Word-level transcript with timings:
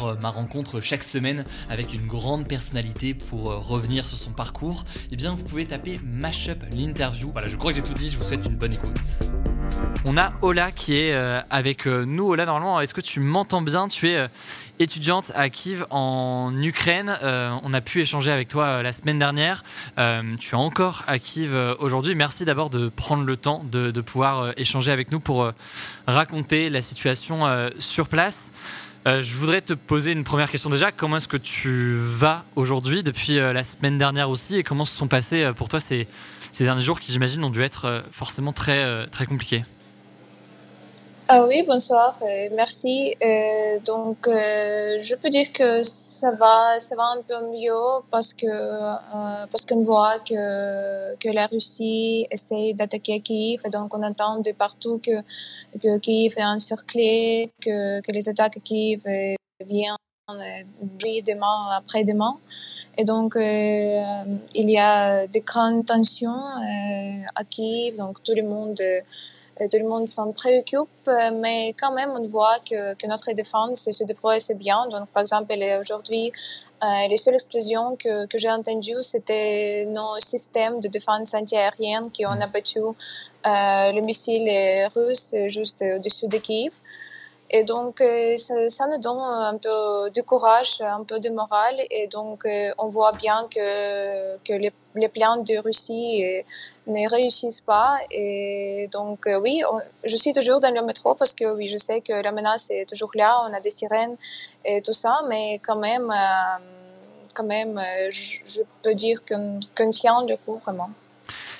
euh, 0.00 0.14
ma 0.20 0.30
rencontre 0.30 0.80
chaque 0.80 1.04
semaine 1.04 1.44
avec 1.70 1.92
une 1.92 2.06
grande 2.06 2.48
personnalité 2.48 3.14
pour 3.14 3.50
euh, 3.50 3.56
revenir 3.56 4.06
sur 4.06 4.18
son 4.18 4.32
parcours, 4.32 4.84
eh 5.10 5.16
bien 5.16 5.34
vous 5.34 5.44
pouvez 5.44 5.66
taper 5.66 6.00
Mashup 6.02 6.64
l'interview. 6.70 7.30
Voilà, 7.32 7.48
je 7.48 7.56
crois 7.56 7.72
que 7.72 7.76
j'ai 7.76 7.82
tout 7.82 7.94
dit, 7.94 8.08
je 8.10 8.18
vous 8.18 8.24
souhaite 8.24 8.44
une 8.46 8.56
bonne 8.56 8.72
écoute. 8.72 8.98
On 10.04 10.16
a 10.16 10.32
Ola 10.42 10.72
qui 10.72 10.96
est 10.96 11.12
euh, 11.12 11.40
avec 11.50 11.86
nous. 11.86 12.24
Ola, 12.24 12.46
normalement, 12.46 12.80
est-ce 12.80 12.94
que 12.94 13.00
tu 13.00 13.20
m'entends 13.20 13.62
bien? 13.62 13.88
Tu 13.88 14.08
es 14.08 14.26
étudiante 14.78 15.30
à 15.34 15.48
Kiev 15.48 15.86
en 15.90 16.52
Ukraine. 16.60 17.16
on 17.22 17.72
a 17.72 17.80
pu 17.80 18.00
échanger 18.00 18.32
avec 18.32 18.48
toi 18.48 18.82
la 18.82 18.92
semaine 18.92 19.18
dernière. 19.18 19.62
tu 19.96 20.54
es 20.54 20.58
encore 20.58 21.04
à 21.06 21.18
Kiev 21.20 21.54
aujourd'hui. 21.78 22.16
Merci 22.16 22.44
d'abord 22.44 22.68
de 22.68 22.88
prendre 22.88 23.22
le 23.24 23.36
temps 23.36 23.62
de 23.64 24.00
pouvoir 24.00 24.52
échanger 24.56 24.90
avec 24.90 25.12
nous 25.12 25.20
pour 25.20 25.52
raconter 26.08 26.68
la 26.68 26.82
situation 26.82 27.46
sur 27.78 28.08
place. 28.08 28.50
Euh, 29.04 29.20
je 29.20 29.34
voudrais 29.34 29.60
te 29.60 29.72
poser 29.72 30.12
une 30.12 30.22
première 30.22 30.50
question 30.50 30.70
déjà. 30.70 30.92
Comment 30.92 31.16
est-ce 31.16 31.26
que 31.26 31.36
tu 31.36 31.96
vas 31.98 32.44
aujourd'hui 32.54 33.02
depuis 33.02 33.38
euh, 33.38 33.52
la 33.52 33.64
semaine 33.64 33.98
dernière 33.98 34.30
aussi 34.30 34.56
et 34.56 34.62
comment 34.62 34.84
se 34.84 34.94
sont 34.94 35.08
passés 35.08 35.42
euh, 35.42 35.52
pour 35.52 35.68
toi 35.68 35.80
ces, 35.80 36.06
ces 36.52 36.62
derniers 36.62 36.82
jours 36.82 37.00
qui 37.00 37.10
j'imagine 37.10 37.42
ont 37.42 37.50
dû 37.50 37.62
être 37.62 38.04
forcément 38.12 38.52
très, 38.52 39.06
très 39.08 39.26
compliqués? 39.26 39.64
Ah 41.26 41.46
oui, 41.46 41.64
bonsoir, 41.66 42.18
merci. 42.54 43.14
donc, 43.86 44.18
je 44.26 45.14
peux 45.14 45.30
dire 45.30 45.50
que 45.52 45.82
ça 46.22 46.30
va, 46.30 46.78
ça 46.78 46.94
va 46.94 47.06
un 47.16 47.22
peu 47.30 47.38
mieux 47.56 47.86
parce 48.12 48.32
que 48.40 48.46
euh, 48.46 49.46
parce 49.50 49.64
qu'on 49.66 49.82
voit 49.92 50.18
que 50.28 51.16
que 51.22 51.30
la 51.38 51.46
Russie 51.52 52.28
essaie 52.34 52.74
d'attaquer 52.78 53.20
Kiev 53.26 53.60
et 53.66 53.70
donc 53.76 53.88
on 53.96 54.02
entend 54.10 54.34
de 54.48 54.52
partout 54.64 54.96
que 55.06 55.16
que 55.82 55.90
Kiev 56.04 56.32
est 56.42 56.50
encerclé, 56.56 57.50
que 57.64 57.76
que 58.04 58.10
les 58.16 58.24
attaques 58.30 58.58
à 58.60 58.62
Kiev 58.68 59.00
viennent 59.72 60.02
demain 61.32 61.58
après-demain. 61.80 62.34
Et 62.98 63.04
donc, 63.12 63.30
euh, 63.36 64.24
il 64.54 64.68
y 64.70 64.78
a 64.78 65.26
des 65.26 65.40
grandes 65.50 65.84
tensions 65.86 66.42
euh, 66.68 67.40
à 67.40 67.42
Kiev, 67.52 67.96
donc 67.96 68.22
tout 68.22 68.36
le 68.40 68.44
monde 68.54 68.80
tout 69.68 69.78
le 69.78 69.88
monde 69.88 70.08
s'en 70.08 70.32
préoccupe, 70.32 70.88
euh, 71.08 71.30
mais 71.34 71.74
quand 71.80 71.92
même, 71.92 72.10
on 72.10 72.24
voit 72.24 72.58
que, 72.60 72.94
que 72.94 73.06
notre 73.06 73.32
défense 73.32 73.90
se 73.90 74.04
déploie 74.04 74.34
assez 74.34 74.54
bien. 74.54 74.86
Donc, 74.88 75.08
par 75.08 75.22
exemple, 75.22 75.52
aujourd'hui, 75.80 76.32
euh, 76.82 77.08
les 77.08 77.16
seules 77.16 77.34
explosions 77.34 77.96
que, 77.96 78.26
que 78.26 78.38
j'ai 78.38 78.50
entendues, 78.50 79.02
c'était 79.02 79.86
nos 79.88 80.18
systèmes 80.18 80.80
de 80.80 80.88
défense 80.88 81.32
antiaérienne 81.32 82.10
qui 82.10 82.26
ont 82.26 82.40
abattu 82.48 82.80
euh, 82.80 82.92
le 83.44 84.00
missile 84.00 84.48
russe 84.94 85.34
juste 85.46 85.82
au-dessus 85.82 86.28
de 86.28 86.38
Kiev. 86.38 86.72
Et 87.54 87.64
donc, 87.64 88.00
euh, 88.00 88.36
ça, 88.38 88.54
ça, 88.70 88.86
nous 88.86 88.98
donne 88.98 89.18
un 89.20 89.58
peu 89.58 90.10
de 90.10 90.22
courage, 90.22 90.80
un 90.80 91.04
peu 91.04 91.20
de 91.20 91.28
morale. 91.28 91.82
Et 91.90 92.06
donc, 92.06 92.46
euh, 92.46 92.70
on 92.78 92.86
voit 92.86 93.12
bien 93.12 93.46
que, 93.54 94.38
que 94.38 94.54
les, 94.54 94.72
les 94.94 95.08
plans 95.10 95.36
de 95.36 95.58
Russie 95.58 96.24
euh, 96.24 96.42
ne 96.86 97.06
réussissent 97.10 97.60
pas. 97.60 97.98
Et 98.10 98.88
donc, 98.90 99.28
oui, 99.42 99.62
je 100.04 100.16
suis 100.16 100.32
toujours 100.32 100.60
dans 100.60 100.74
le 100.74 100.82
métro 100.82 101.14
parce 101.14 101.34
que 101.34 101.44
oui, 101.44 101.68
je 101.68 101.76
sais 101.76 102.00
que 102.00 102.14
la 102.14 102.32
menace 102.32 102.70
est 102.70 102.88
toujours 102.88 103.10
là. 103.14 103.44
On 103.46 103.52
a 103.52 103.60
des 103.60 103.70
sirènes 103.70 104.16
et 104.64 104.80
tout 104.80 104.94
ça. 104.94 105.20
Mais 105.28 105.60
quand 105.62 105.76
même, 105.76 106.10
quand 107.34 107.44
même, 107.44 107.78
je, 108.10 108.38
je 108.46 108.62
peux 108.82 108.94
dire 108.94 109.18
qu'on 109.26 109.90
tient 109.90 110.24
le 110.26 110.36
coup 110.36 110.54
vraiment. 110.54 110.88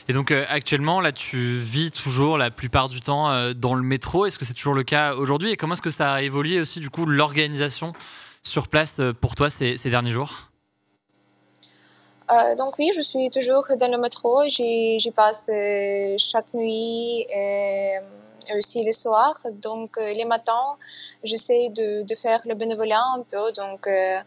Et 0.09 0.13
donc 0.13 0.31
euh, 0.31 0.45
actuellement, 0.49 1.01
là, 1.01 1.13
tu 1.13 1.59
vis 1.59 1.91
toujours 1.91 2.39
la 2.39 2.51
plupart 2.51 2.89
du 2.89 3.01
temps 3.01 3.31
euh, 3.31 3.55
dans 3.55 3.75
le 3.75 3.83
métro. 3.83 4.27
Est-ce 4.27 4.39
que 4.39 4.45
c'est 4.45 4.55
toujours 4.55 4.75
le 4.75 4.83
cas 4.83 5.15
aujourd'hui 5.15 5.51
Et 5.51 5.57
comment 5.57 5.75
est-ce 5.75 5.83
que 5.83 5.91
ça 5.91 6.13
a 6.13 6.23
évolué 6.23 6.61
aussi, 6.61 6.81
du 6.81 6.91
coup, 6.91 7.07
l'organisation 7.07 7.93
sur 8.43 8.69
place 8.69 8.99
euh, 8.99 9.13
pour 9.13 9.35
toi 9.35 9.51
ces, 9.51 9.77
derniers 9.85 10.11
jours? 10.11 10.49
Donc 12.57 12.79
oui, 12.79 12.91
je 12.97 13.03
suis 13.03 13.29
toujours 13.29 13.65
dans 13.79 13.91
le 13.91 13.99
métro. 13.99 14.43
J'y 14.49 15.11
passe 15.15 15.51
chaque 16.17 16.47
nuit. 16.55 17.27
Aussi 18.59 18.83
les 18.83 18.93
soirs. 18.93 19.39
Donc, 19.51 19.97
euh, 19.99 20.13
les 20.13 20.25
matins, 20.25 20.77
j'essaie 21.23 21.71
de, 21.71 22.03
de, 22.03 22.15
faire 22.15 22.41
le 22.45 22.55
bénévolat 22.55 23.05
un 23.17 23.23
peu. 23.23 23.53
Donc, 23.53 23.87
euh, 23.87 24.19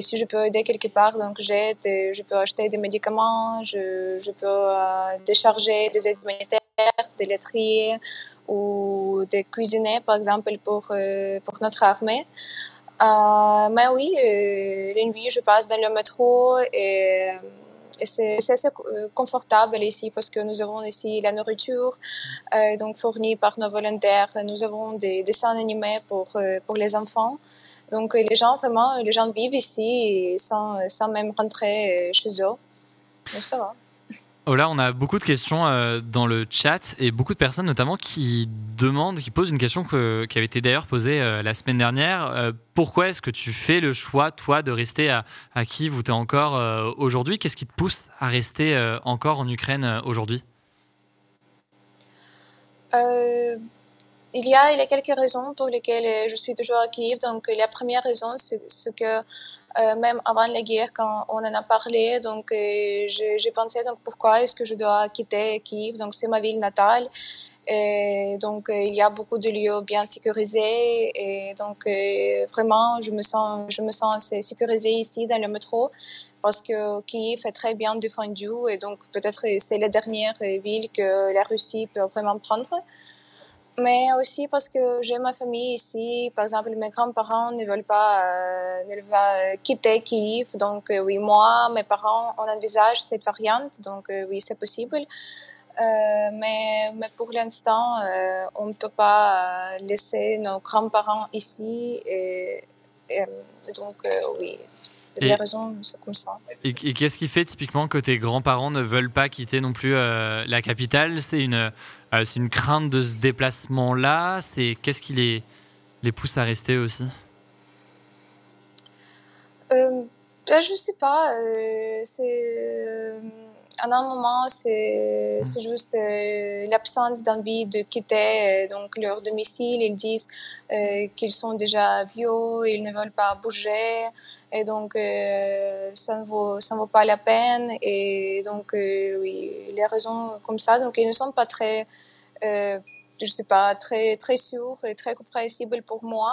si 0.00 0.16
je 0.16 0.24
peux 0.24 0.44
aider 0.46 0.62
quelque 0.64 0.88
part, 0.88 1.16
donc 1.18 1.36
j'aide. 1.38 1.78
Je 1.84 2.22
peux 2.22 2.36
acheter 2.36 2.68
des 2.68 2.76
médicaments, 2.76 3.62
je, 3.62 4.18
je 4.24 4.30
peux 4.30 4.46
euh, 4.46 5.18
décharger 5.26 5.90
des 5.90 6.06
aides 6.08 6.22
humanitaires, 6.22 7.06
des 7.18 7.26
lettriers 7.26 7.96
ou 8.48 9.24
des 9.30 9.44
cuisiniers, 9.44 10.00
par 10.00 10.16
exemple, 10.16 10.52
pour, 10.64 10.84
pour 11.44 11.56
notre 11.62 11.82
armée. 11.82 12.26
mais 13.76 13.88
oui, 13.96 14.08
les 14.96 15.04
nuits, 15.10 15.30
je 15.30 15.40
passe 15.40 15.66
dans 15.66 15.80
le 15.80 15.90
métro 15.94 16.58
et 16.72 17.30
c'est 18.02 18.52
assez 18.52 18.68
euh, 18.68 19.08
confortable 19.14 19.76
ici 19.78 20.10
parce 20.10 20.28
que 20.28 20.40
nous 20.40 20.60
avons 20.62 20.82
ici 20.82 21.20
la 21.20 21.32
nourriture 21.32 21.98
euh, 22.54 22.76
donc 22.76 22.96
fournie 22.96 23.36
par 23.36 23.58
nos 23.58 23.70
volontaires. 23.70 24.30
Nous 24.44 24.62
avons 24.64 24.92
des 24.92 25.22
dessins 25.22 25.50
animés 25.50 25.98
pour, 26.08 26.28
euh, 26.36 26.54
pour 26.66 26.76
les 26.76 26.94
enfants. 26.96 27.38
Donc 27.90 28.14
les 28.14 28.34
gens 28.34 28.56
vraiment, 28.56 28.96
les 28.98 29.12
gens 29.12 29.30
vivent 29.30 29.54
ici 29.54 30.36
sans, 30.38 30.78
sans 30.88 31.08
même 31.08 31.32
rentrer 31.36 32.10
chez 32.12 32.30
eux. 32.42 32.56
Mais 33.32 33.40
ça 33.40 33.56
va. 33.58 33.74
Oh 34.46 34.56
on 34.58 34.78
a 34.78 34.92
beaucoup 34.92 35.18
de 35.18 35.24
questions 35.24 35.66
euh, 35.66 36.00
dans 36.00 36.26
le 36.26 36.46
chat 36.50 36.94
et 36.98 37.10
beaucoup 37.10 37.32
de 37.32 37.38
personnes 37.38 37.64
notamment 37.64 37.96
qui 37.96 38.46
demandent, 38.76 39.18
qui 39.18 39.30
posent 39.30 39.48
une 39.48 39.56
question 39.56 39.84
qui 39.84 39.96
avait 39.96 40.44
été 40.44 40.60
d'ailleurs 40.60 40.86
posée 40.86 41.18
euh, 41.18 41.42
la 41.42 41.54
semaine 41.54 41.78
dernière. 41.78 42.26
Euh, 42.26 42.52
pourquoi 42.74 43.08
est-ce 43.08 43.22
que 43.22 43.30
tu 43.30 43.54
fais 43.54 43.80
le 43.80 43.94
choix, 43.94 44.32
toi, 44.32 44.60
de 44.60 44.70
rester 44.70 45.08
à, 45.08 45.24
à 45.54 45.64
Kiev 45.64 45.96
où 45.96 46.02
tu 46.02 46.10
es 46.10 46.14
encore 46.14 46.94
aujourd'hui? 46.98 47.38
Qu'est-ce 47.38 47.56
qui 47.56 47.64
te 47.64 47.72
pousse 47.72 48.10
à 48.20 48.28
rester 48.28 48.76
encore 49.04 49.38
en 49.38 49.48
Ukraine 49.48 50.02
aujourd'hui? 50.04 50.44
Il 52.92 53.60
y, 54.34 54.54
a, 54.54 54.72
il 54.72 54.78
y 54.78 54.82
a 54.82 54.86
quelques 54.86 55.16
raisons 55.16 55.54
pour 55.54 55.68
lesquelles 55.68 56.28
je 56.28 56.34
suis 56.34 56.54
toujours 56.54 56.80
à 56.84 56.88
Kiev. 56.88 57.18
Donc, 57.22 57.46
la 57.56 57.68
première 57.68 58.02
raison, 58.02 58.34
c'est 58.36 58.60
que 58.94 59.20
euh, 59.78 59.96
même 59.96 60.20
avant 60.24 60.46
la 60.46 60.62
guerre, 60.62 60.90
quand 60.94 61.24
on 61.28 61.38
en 61.38 61.54
a 61.54 61.62
parlé, 61.62 62.20
donc 62.20 62.52
euh, 62.52 63.06
j'ai 63.08 63.50
pensé 63.52 63.82
donc 63.84 63.98
pourquoi 64.04 64.42
est-ce 64.42 64.54
que 64.54 64.64
je 64.64 64.74
dois 64.74 65.08
quitter 65.08 65.60
Kiev? 65.60 65.96
Donc 65.96 66.14
c'est 66.14 66.28
ma 66.28 66.40
ville 66.40 66.60
natale. 66.60 67.08
Donc 68.40 68.68
euh, 68.68 68.82
il 68.90 68.94
y 68.94 69.02
a 69.02 69.10
beaucoup 69.10 69.38
de 69.38 69.48
lieux 69.48 69.80
bien 69.80 70.06
sécurisés 70.06 71.10
et 71.14 71.54
donc 71.54 71.78
vraiment 72.54 73.00
je 73.00 73.10
me 73.10 73.22
sens 73.22 73.64
je 73.68 73.80
me 73.80 73.90
sens 73.90 74.16
assez 74.16 74.42
sécurisée 74.42 74.92
ici 75.04 75.26
dans 75.26 75.40
le 75.40 75.48
métro 75.48 75.90
parce 76.42 76.60
que 76.60 77.00
Kiev 77.08 77.40
est 77.46 77.52
très 77.52 77.74
bien 77.74 77.94
défendu 77.96 78.50
et 78.70 78.76
donc 78.76 78.98
peut-être 79.12 79.42
c'est 79.66 79.78
la 79.78 79.88
dernière 79.88 80.36
ville 80.40 80.88
que 80.90 81.32
la 81.32 81.42
Russie 81.42 81.88
peut 81.92 82.06
vraiment 82.14 82.38
prendre 82.38 82.74
mais 83.78 84.06
aussi 84.20 84.46
parce 84.46 84.68
que 84.68 85.02
j'ai 85.02 85.18
ma 85.18 85.32
famille 85.32 85.74
ici. 85.74 86.30
Par 86.34 86.44
exemple, 86.44 86.70
mes 86.76 86.90
grands-parents 86.90 87.52
ne 87.52 87.64
veulent 87.64 87.82
pas, 87.82 88.22
euh, 88.22 88.84
ne 88.84 88.94
veulent 88.94 89.04
pas 89.04 89.56
quitter 89.62 90.00
Kiev. 90.00 90.56
Donc, 90.56 90.90
euh, 90.90 91.00
oui, 91.00 91.18
moi, 91.18 91.68
mes 91.74 91.82
parents, 91.82 92.34
on 92.38 92.42
envisage 92.42 93.02
cette 93.02 93.24
variante. 93.24 93.80
Donc, 93.80 94.08
euh, 94.10 94.26
oui, 94.30 94.40
c'est 94.40 94.58
possible. 94.58 95.00
mais, 95.78 96.92
mais 96.94 97.10
pour 97.16 97.32
l'instant, 97.32 97.98
on 98.54 98.66
ne 98.66 98.74
peut 98.74 98.94
pas 99.04 99.76
laisser 99.80 100.38
nos 100.38 100.60
grands-parents 100.60 101.26
ici. 101.32 102.00
Et, 102.06 102.62
et 103.10 103.26
donc, 103.74 103.96
oui. 104.38 104.60
Et, 105.20 105.32
raisons, 105.34 105.76
comme 106.04 106.14
ça. 106.14 106.32
Et, 106.64 106.74
qu'est-ce 106.74 107.16
qui 107.16 107.28
fait 107.28 107.44
typiquement 107.44 107.86
que 107.86 107.98
tes 107.98 108.18
grands-parents 108.18 108.72
ne 108.72 108.82
veulent 108.82 109.10
pas 109.10 109.28
quitter 109.28 109.60
non 109.60 109.72
plus 109.72 109.94
la 109.94 110.62
capitale? 110.62 111.20
C'est 111.20 111.40
une, 111.40 111.72
euh, 112.20 112.24
c'est 112.24 112.36
une 112.36 112.50
crainte 112.50 112.90
de 112.90 113.02
ce 113.02 113.16
déplacement-là 113.16 114.40
C'est 114.40 114.76
Qu'est-ce 114.80 115.00
qui 115.00 115.12
les, 115.12 115.42
les 116.02 116.12
pousse 116.12 116.36
à 116.36 116.44
rester 116.44 116.78
aussi? 116.78 117.04
Euh, 119.72 120.02
ben, 120.46 120.60
Je 120.60 120.70
ne 120.70 120.76
sais 120.76 120.92
pas. 120.98 121.34
Euh, 121.34 122.02
c'est 122.04 123.20
à 123.80 123.86
un 123.86 124.14
moment, 124.14 124.48
c'est 124.48 125.42
juste 125.60 125.94
euh, 125.94 126.66
l'absence 126.68 127.22
d'envie 127.22 127.66
de 127.66 127.82
quitter 127.82 128.66
donc 128.70 128.96
leur 128.96 129.20
domicile. 129.20 129.82
Ils 129.82 129.96
disent 129.96 130.28
qu'ils 131.16 131.32
sont 131.32 131.54
déjà 131.54 132.04
vieux, 132.04 132.68
ils 132.68 132.82
ne 132.82 132.92
veulent 132.92 133.12
pas 133.12 133.38
bouger, 133.42 134.06
et 134.54 134.64
donc 134.64 134.94
ça 134.94 136.18
ne 136.18 136.24
vaut 136.24 136.60
ça 136.60 136.74
ne 136.74 136.80
vaut 136.80 136.86
pas 136.86 137.04
la 137.04 137.18
peine. 137.18 137.76
Et 137.82 138.42
donc 138.46 138.70
oui, 138.72 139.50
les 139.74 139.86
raisons 139.86 140.40
comme 140.42 140.58
ça, 140.58 140.78
donc 140.78 140.96
ils 140.96 141.06
ne 141.06 141.12
sont 141.12 141.32
pas 141.32 141.44
très 141.44 141.86
je 143.20 143.26
sais 143.26 143.44
pas, 143.44 143.74
très, 143.74 144.16
très 144.16 144.36
sûr 144.36 144.76
et 144.84 144.94
très 144.94 145.14
compréhensible 145.14 145.82
pour 145.86 146.04
moi, 146.04 146.32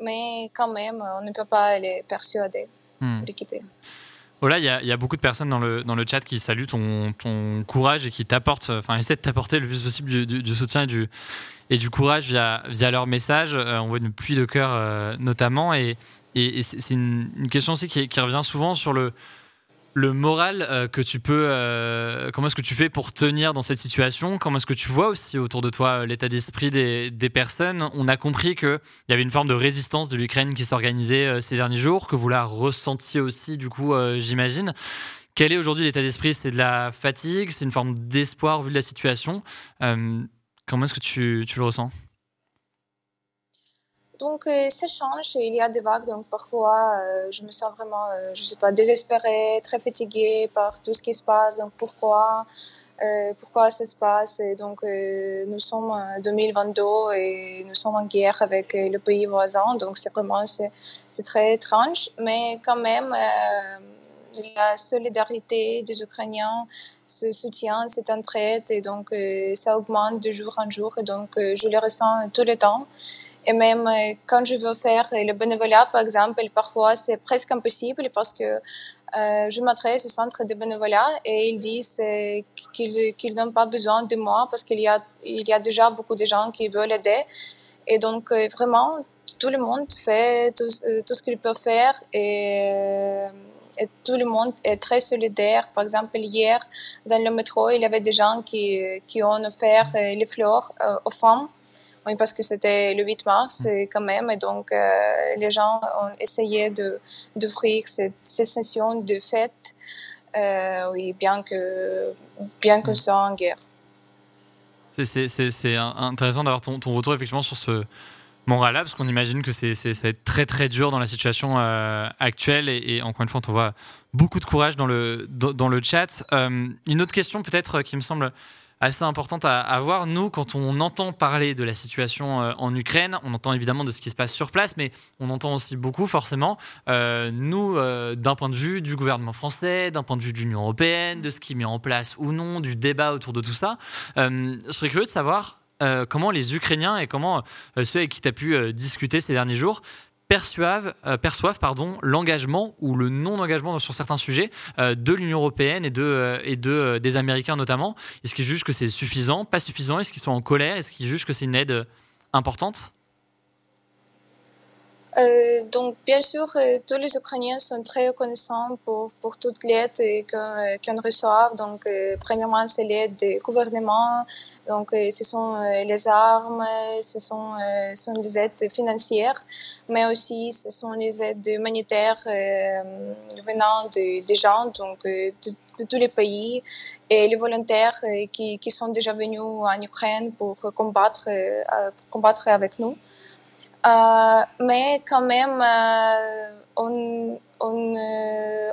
mais 0.00 0.50
quand 0.54 0.72
même, 0.72 1.02
on 1.18 1.24
ne 1.24 1.32
peut 1.32 1.44
pas 1.44 1.78
les 1.78 2.02
persuader 2.08 2.66
hmm. 3.00 3.24
de 3.24 3.32
quitter. 3.32 3.62
Voilà, 4.40 4.58
il 4.58 4.62
y, 4.62 4.86
y, 4.86 4.92
a 4.92 4.96
beaucoup 4.96 5.16
de 5.16 5.20
personnes 5.20 5.50
dans 5.50 5.58
le, 5.58 5.84
dans 5.84 5.94
le 5.94 6.04
chat 6.08 6.20
qui 6.20 6.40
saluent 6.40 6.66
ton, 6.66 7.12
ton 7.12 7.62
courage 7.66 8.06
et 8.06 8.10
qui 8.10 8.24
t'apportent, 8.24 8.70
enfin, 8.70 8.96
essaient 8.96 9.16
de 9.16 9.20
t'apporter 9.20 9.58
le 9.58 9.68
plus 9.68 9.82
possible 9.82 10.24
du, 10.24 10.54
soutien 10.54 10.84
et 10.84 10.86
du, 10.86 11.10
et 11.68 11.76
du 11.76 11.90
courage 11.90 12.26
via, 12.28 12.62
via 12.68 12.90
leur 12.90 13.06
message. 13.06 13.54
Euh, 13.54 13.78
on 13.80 13.88
voit 13.88 13.98
une 13.98 14.12
pluie 14.12 14.36
de 14.36 14.46
cœur 14.46 14.70
euh, 14.72 15.14
notamment. 15.18 15.74
Et, 15.74 15.98
et, 16.34 16.62
c'est 16.62 16.90
une, 16.90 17.48
question 17.50 17.72
aussi 17.72 17.88
qui, 17.88 18.20
revient 18.20 18.42
souvent 18.42 18.74
sur 18.74 18.92
le, 18.92 19.12
moral 19.94 20.66
euh, 20.68 20.88
que 20.88 21.00
tu 21.00 21.18
peux, 21.20 21.46
euh, 21.48 22.30
comment 22.30 22.46
est-ce 22.46 22.54
que 22.54 22.62
tu 22.62 22.74
fais 22.74 22.88
pour 22.88 23.12
tenir 23.12 23.52
dans 23.52 23.62
cette 23.62 23.78
situation? 23.78 24.38
Comment 24.38 24.58
est-ce 24.58 24.66
que 24.66 24.74
tu 24.74 24.88
vois 24.88 25.08
aussi 25.08 25.38
autour 25.38 25.60
de 25.60 25.70
toi 25.70 26.00
euh, 26.00 26.06
l'état 26.06 26.28
d'esprit 26.28 26.70
des, 26.70 27.30
personnes? 27.30 27.88
On 27.94 28.08
a 28.08 28.16
compris 28.16 28.54
qu'il 28.54 28.78
y 29.08 29.12
avait 29.12 29.22
une 29.22 29.30
forme 29.30 29.48
de 29.48 29.54
résistance 29.54 30.08
de 30.08 30.16
l'Ukraine 30.16 30.54
qui 30.54 30.64
s'organisait 30.64 31.40
ces 31.40 31.56
derniers 31.56 31.78
jours, 31.78 32.06
que 32.06 32.16
vous 32.16 32.28
la 32.28 32.44
ressentiez 32.44 33.20
aussi, 33.20 33.58
du 33.58 33.68
coup, 33.68 33.94
j'imagine. 34.18 34.72
Quel 35.34 35.52
est 35.52 35.58
aujourd'hui 35.58 35.84
l'état 35.84 36.02
d'esprit? 36.02 36.34
C'est 36.34 36.50
de 36.50 36.56
la 36.56 36.90
fatigue? 36.92 37.50
C'est 37.50 37.64
une 37.64 37.70
forme 37.70 37.98
d'espoir 37.98 38.62
vu 38.62 38.70
de 38.70 38.74
la 38.74 38.82
situation? 38.82 39.42
Comment 39.80 40.84
est-ce 40.84 40.94
que 40.94 41.00
tu 41.00 41.46
le 41.56 41.64
ressens? 41.64 41.90
Donc, 44.20 44.46
euh, 44.46 44.68
ça 44.68 44.86
change. 44.86 45.34
Il 45.34 45.54
y 45.54 45.60
a 45.60 45.68
des 45.68 45.80
vagues. 45.80 46.04
Donc, 46.04 46.26
parfois, 46.26 46.92
euh, 47.00 47.28
je 47.30 47.42
me 47.42 47.50
sens 47.50 47.72
vraiment, 47.76 48.06
euh, 48.10 48.32
je 48.34 48.44
sais 48.44 48.56
pas, 48.56 48.70
désespérée, 48.70 49.60
très 49.64 49.80
fatiguée 49.80 50.50
par 50.54 50.80
tout 50.82 50.92
ce 50.92 51.00
qui 51.00 51.14
se 51.14 51.22
passe. 51.22 51.56
Donc, 51.56 51.72
pourquoi, 51.78 52.46
pourquoi 53.40 53.70
ça 53.70 53.86
se 53.86 53.96
passe? 53.96 54.38
Donc, 54.58 54.82
nous 54.82 55.58
sommes 55.58 55.90
en 55.90 56.20
2022 56.20 56.82
et 57.14 57.64
nous 57.66 57.74
sommes 57.74 57.96
en 57.96 58.04
guerre 58.04 58.42
avec 58.42 58.74
le 58.74 58.98
pays 58.98 59.24
voisin. 59.24 59.74
Donc, 59.76 59.96
c'est 59.96 60.12
vraiment, 60.12 60.44
c'est 60.44 61.22
très 61.24 61.54
étrange. 61.54 62.10
Mais 62.18 62.60
quand 62.62 62.76
même, 62.76 63.16
la 64.54 64.76
solidarité 64.76 65.82
des 65.82 66.02
Ukrainiens 66.02 66.66
ce 67.06 67.32
soutien, 67.32 67.88
cette 67.88 68.10
entraide, 68.10 68.62
et 68.70 68.80
donc 68.80 69.12
ça 69.54 69.76
augmente 69.76 70.22
de 70.22 70.30
jour 70.30 70.54
en 70.58 70.70
jour, 70.70 70.92
et 70.98 71.02
donc 71.02 71.30
je 71.36 71.68
le 71.68 71.78
ressens 71.78 72.28
tout 72.34 72.44
le 72.46 72.56
temps. 72.56 72.86
Et 73.46 73.52
même 73.52 73.86
euh, 73.86 74.14
quand 74.26 74.44
je 74.44 74.56
veux 74.56 74.74
faire 74.74 75.08
le 75.12 75.32
bénévolat, 75.32 75.88
par 75.92 76.02
exemple, 76.02 76.42
parfois 76.54 76.94
c'est 76.94 77.16
presque 77.16 77.50
impossible 77.50 78.10
parce 78.14 78.32
que 78.32 78.44
euh, 78.44 79.50
je 79.50 79.60
m'adresse 79.60 80.04
au 80.04 80.08
centre 80.08 80.44
de 80.44 80.54
bénévolat 80.54 81.08
et 81.24 81.50
ils 81.50 81.58
disent 81.58 81.96
euh, 82.00 82.42
qu'ils 82.72 83.34
n'ont 83.34 83.50
pas 83.50 83.66
besoin 83.66 84.02
de 84.04 84.16
moi 84.16 84.46
parce 84.50 84.62
qu'il 84.62 84.78
y 84.80 84.86
a, 84.86 85.02
y 85.24 85.52
a 85.52 85.58
déjà 85.58 85.90
beaucoup 85.90 86.14
de 86.14 86.24
gens 86.24 86.50
qui 86.50 86.68
veulent 86.68 86.92
aider. 86.92 87.22
Et 87.88 87.98
donc, 87.98 88.30
vraiment, 88.52 88.98
tout 89.38 89.48
le 89.48 89.58
monde 89.58 89.88
fait 90.04 90.52
tout, 90.52 90.68
tout 91.06 91.14
ce 91.14 91.22
qu'il 91.22 91.38
peut 91.38 91.54
faire 91.54 91.94
et, 92.12 93.26
et, 93.78 93.88
tout 94.04 94.16
le 94.16 94.26
monde 94.26 94.52
est 94.62 94.76
très 94.76 95.00
solidaire. 95.00 95.68
Par 95.74 95.82
exemple, 95.82 96.16
hier, 96.18 96.60
dans 97.06 97.20
le 97.20 97.30
métro, 97.32 97.70
il 97.70 97.80
y 97.80 97.84
avait 97.84 98.00
des 98.00 98.12
gens 98.12 98.42
qui, 98.42 98.80
qui 99.08 99.24
ont 99.24 99.42
offert 99.44 99.88
les 99.94 100.26
fleurs 100.26 100.72
aux 101.04 101.10
femmes 101.10 101.48
oui, 102.06 102.16
parce 102.16 102.32
que 102.32 102.42
c'était 102.42 102.94
le 102.94 103.04
8 103.04 103.26
mars 103.26 103.60
mm. 103.60 103.82
quand 103.92 104.00
même, 104.00 104.30
et 104.30 104.36
donc 104.36 104.72
euh, 104.72 104.78
les 105.36 105.50
gens 105.50 105.80
ont 106.00 106.12
essayé 106.18 106.72
d'offrir 107.36 107.84
cette 107.86 108.14
sensation 108.24 109.00
de 109.00 109.18
fête, 109.20 109.74
euh, 110.36 110.90
oui, 110.92 111.12
bien 111.12 111.42
que, 111.42 112.12
bien 112.60 112.80
que 112.80 112.92
mm. 112.92 112.94
soit 112.94 113.16
en 113.16 113.34
guerre. 113.34 113.58
C'est 114.90 115.76
intéressant 115.76 116.44
d'avoir 116.44 116.60
ton, 116.60 116.78
ton, 116.78 116.94
retour 116.94 117.14
effectivement 117.14 117.42
sur 117.42 117.56
ce 117.56 117.84
moral-là, 118.46 118.80
parce 118.80 118.94
qu'on 118.94 119.06
imagine 119.06 119.42
que 119.42 119.52
c'est 119.52 119.74
ça 119.74 119.92
va 120.02 120.08
être 120.08 120.24
très 120.24 120.44
très 120.44 120.68
dur 120.68 120.90
dans 120.90 120.98
la 120.98 121.06
situation 121.06 121.58
euh, 121.58 122.08
actuelle, 122.18 122.68
et, 122.68 123.00
encore 123.02 123.22
une 123.22 123.28
fois, 123.28 123.40
on 123.46 123.52
voit 123.52 123.72
beaucoup 124.12 124.40
de 124.40 124.44
courage 124.44 124.76
dans 124.76 124.86
le, 124.86 125.26
dans, 125.28 125.52
dans 125.52 125.68
le 125.68 125.80
chat. 125.82 126.24
une 126.32 127.02
autre 127.02 127.12
question 127.12 127.42
peut-être 127.42 127.82
qui 127.82 127.96
me 127.96 128.00
semble 128.00 128.32
assez 128.80 129.04
importante 129.04 129.44
à, 129.44 129.60
avoir. 129.60 130.06
Nous, 130.06 130.30
quand 130.30 130.54
on 130.54 130.80
entend 130.80 131.12
parler 131.12 131.54
de 131.54 131.62
la 131.62 131.74
situation 131.74 132.42
euh, 132.42 132.52
en 132.56 132.74
Ukraine, 132.74 133.18
on 133.22 133.34
entend 133.34 133.52
évidemment 133.52 133.84
de 133.84 133.92
ce 133.92 134.00
qui 134.00 134.10
se 134.10 134.14
passe 134.14 134.32
sur 134.32 134.50
place, 134.50 134.76
mais 134.76 134.90
on 135.20 135.28
entend 135.30 135.54
aussi 135.54 135.76
beaucoup, 135.76 136.06
forcément, 136.06 136.58
euh, 136.88 137.30
nous, 137.30 137.76
euh, 137.76 138.14
d'un 138.14 138.34
point 138.34 138.48
de 138.48 138.56
vue 138.56 138.80
du 138.80 138.96
gouvernement 138.96 139.34
français, 139.34 139.90
d'un 139.90 140.02
point 140.02 140.16
de 140.16 140.22
vue 140.22 140.32
de 140.32 140.38
l'Union 140.38 140.62
européenne, 140.62 141.20
de 141.20 141.30
ce 141.30 141.40
qui 141.40 141.52
est 141.52 141.56
mis 141.56 141.64
en 141.64 141.78
place 141.78 142.14
ou 142.18 142.32
non, 142.32 142.60
du 142.60 142.74
débat 142.74 143.12
autour 143.12 143.32
de 143.32 143.40
tout 143.40 143.52
ça. 143.52 143.76
je 144.16 144.58
serais 144.70 144.88
curieux 144.88 145.04
de 145.04 145.10
savoir 145.10 145.60
comment 146.08 146.30
les 146.30 146.54
Ukrainiens 146.54 146.98
et 146.98 147.06
comment 147.06 147.42
ceux 147.82 147.98
avec 147.98 148.10
qui 148.10 148.20
tu 148.20 148.28
as 148.28 148.32
pu 148.32 148.72
discuter 148.72 149.20
ces 149.20 149.32
derniers 149.32 149.54
jours 149.54 149.82
perçoivent, 150.30 150.94
euh, 151.06 151.16
l'engagement 152.02 152.74
ou 152.78 152.94
le 152.94 153.08
non-engagement 153.08 153.80
sur 153.80 153.94
certains 153.94 154.16
sujets 154.16 154.50
euh, 154.78 154.94
de 154.94 155.12
l'Union 155.12 155.38
européenne 155.38 155.84
et, 155.84 155.92
euh, 155.98 156.98
des 157.00 157.16
Américains 157.16 157.56
notamment. 157.56 157.96
Est-ce 158.22 158.36
qu'ils 158.36 158.44
jugent 158.44 158.62
que 158.62 158.72
c'est 158.72 158.86
suffisant, 158.88 159.44
pas 159.44 159.58
suffisant? 159.58 159.98
Est-ce 159.98 160.12
qu'ils 160.12 160.22
sont 160.22 160.30
en 160.30 160.40
colère? 160.40 160.76
Est-ce 160.76 160.92
qu'ils 160.92 161.08
jugent 161.08 161.24
que 161.24 161.32
c'est 161.32 161.46
une 161.46 161.56
aide 161.56 161.84
importante? 162.32 162.92
Donc, 165.72 165.96
bien 166.06 166.22
sûr, 166.22 166.46
tous 166.86 166.98
les 166.98 167.14
Ukrainiens 167.16 167.58
sont 167.58 167.82
très 167.82 168.08
reconnaissants 168.08 168.78
pour, 168.84 169.10
pour 169.20 169.36
toute 169.36 169.62
l'aide 169.64 169.90
qu'on 170.30 171.02
reçoit. 171.02 171.52
Donc, 171.56 171.88
premièrement, 172.20 172.66
c'est 172.66 172.84
l'aide 172.84 173.16
du 173.16 173.38
gouvernement, 173.38 174.24
donc, 174.70 174.92
euh, 174.92 175.10
ce 175.10 175.24
sont 175.24 175.56
euh, 175.56 175.84
les 175.84 176.06
armes, 176.06 176.64
ce 177.00 177.18
sont, 177.18 177.54
euh, 177.54 177.94
sont 177.96 178.12
des 178.12 178.38
aides 178.38 178.70
financières, 178.70 179.44
mais 179.88 180.04
aussi 180.06 180.52
ce 180.52 180.70
sont 180.70 180.92
les 180.92 181.20
aides 181.20 181.46
humanitaires 181.46 182.22
venant 182.24 183.78
de, 183.94 184.24
des 184.24 184.34
gens, 184.34 184.66
donc 184.66 185.02
de, 185.04 185.84
tous 185.90 185.96
les 185.96 186.08
pays, 186.08 186.62
et 187.08 187.26
les 187.26 187.34
volontaires 187.34 188.00
qui, 188.32 188.58
qui 188.58 188.70
sont 188.70 188.88
déjà 188.88 189.12
venus 189.12 189.40
en 189.40 189.80
Ukraine 189.82 190.30
pour 190.32 190.56
combattre, 190.80 191.28
combattre 192.08 192.46
avec 192.46 192.78
nous. 192.78 192.96
Mais 193.84 195.02
quand 195.08 195.22
même, 195.22 195.62
on, 196.76 197.38
on, 197.60 197.96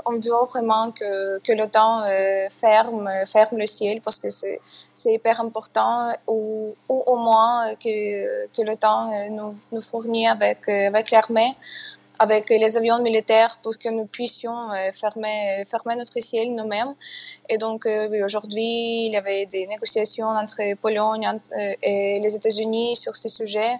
on 0.05 0.11
veut 0.11 0.45
vraiment 0.49 0.91
que, 0.91 1.39
que 1.39 1.53
l'OTAN 1.53 2.05
ferme, 2.49 3.09
ferme 3.25 3.57
le 3.57 3.65
ciel 3.65 4.01
parce 4.01 4.19
que 4.19 4.29
c'est 4.29 4.59
hyper 5.13 5.39
important, 5.39 6.11
ou, 6.27 6.75
ou, 6.89 7.03
au 7.05 7.17
moins 7.17 7.75
que, 7.75 8.47
que 8.47 8.61
l'OTAN 8.61 9.11
euh, 9.13 9.29
nous, 9.29 9.55
nous 9.71 9.81
fournit 9.81 10.27
avec, 10.27 10.67
euh, 10.67 10.87
avec 10.87 11.11
l'armée, 11.11 11.55
avec 12.19 12.49
les 12.49 12.77
avions 12.77 12.99
militaires 13.01 13.57
pour 13.61 13.77
que 13.77 13.89
nous 13.89 14.05
puissions 14.05 14.71
euh, 14.73 14.91
fermer, 14.91 15.63
fermer 15.69 15.95
notre 15.95 16.19
ciel 16.21 16.53
nous-mêmes. 16.53 16.93
Et 17.47 17.57
donc, 17.57 17.87
aujourd'hui, 18.25 19.05
il 19.07 19.11
y 19.13 19.17
avait 19.17 19.45
des 19.45 19.67
négociations 19.67 20.27
entre 20.27 20.59
Pologne 20.75 21.25
et 21.81 22.19
les 22.19 22.35
États-Unis 22.35 22.97
sur 22.97 23.15
ce 23.15 23.29
sujet. 23.29 23.73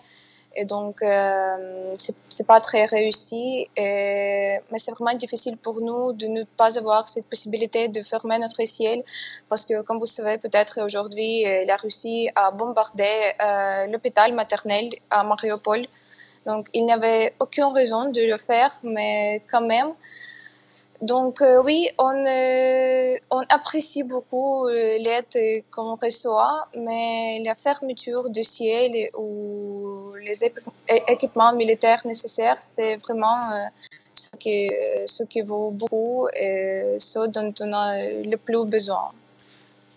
Et 0.60 0.66
donc, 0.66 1.04
euh, 1.04 1.94
c'est 2.30 2.48
pas 2.48 2.60
très 2.60 2.86
réussi. 2.86 3.70
Mais 3.78 4.80
c'est 4.84 4.92
vraiment 4.92 5.14
difficile 5.14 5.56
pour 5.56 5.80
nous 5.82 6.14
de 6.14 6.28
ne 6.38 6.44
pas 6.60 6.72
avoir 6.80 7.08
cette 7.08 7.28
possibilité 7.28 7.88
de 7.90 8.02
fermer 8.02 8.40
notre 8.40 8.64
ciel. 8.66 9.04
Parce 9.50 9.64
que, 9.66 9.84
comme 9.84 10.00
vous 10.00 10.08
savez, 10.18 10.40
peut-être 10.40 10.76
aujourd'hui, 10.88 11.46
euh, 11.46 11.64
la 11.66 11.76
Russie 11.76 12.30
a 12.36 12.50
bombardé 12.50 13.14
euh, 13.40 13.86
l'hôpital 13.92 14.34
maternel 14.34 14.86
à 15.12 15.24
Mariupol. 15.24 15.86
Donc, 16.48 16.68
il 16.74 16.86
n'y 16.88 16.94
avait 16.94 17.36
aucune 17.40 17.72
raison 17.80 18.10
de 18.10 18.22
le 18.32 18.38
faire, 18.38 18.72
mais 18.82 19.44
quand 19.52 19.66
même, 19.76 19.94
donc 21.02 21.42
euh, 21.42 21.62
oui, 21.64 21.90
on, 22.00 22.26
euh, 22.26 23.18
on, 23.30 23.42
apprécie 23.50 24.02
beaucoup 24.02 24.68
euh, 24.68 24.98
l'aide 24.98 25.64
qu'on 25.70 25.96
reçoit, 25.96 26.68
mais 26.76 27.40
la 27.46 27.54
fermeture 27.54 28.32
du 28.32 28.44
ciel 28.44 29.10
ou 29.16 29.87
les 30.20 30.40
équipements 31.08 31.54
militaires 31.54 32.02
nécessaires, 32.06 32.58
c'est 32.62 32.96
vraiment 32.98 33.70
ce, 34.14 34.30
qui, 34.40 34.72
ce 35.06 35.24
qui 35.24 35.42
vaut 35.42 35.72
beaucoup 35.72 36.28
et 36.34 36.98
ce 37.00 37.28
dont 37.28 37.54
on 37.60 37.74
a 37.74 38.04
le 38.04 38.36
plus 38.38 38.66
besoin. 38.66 39.12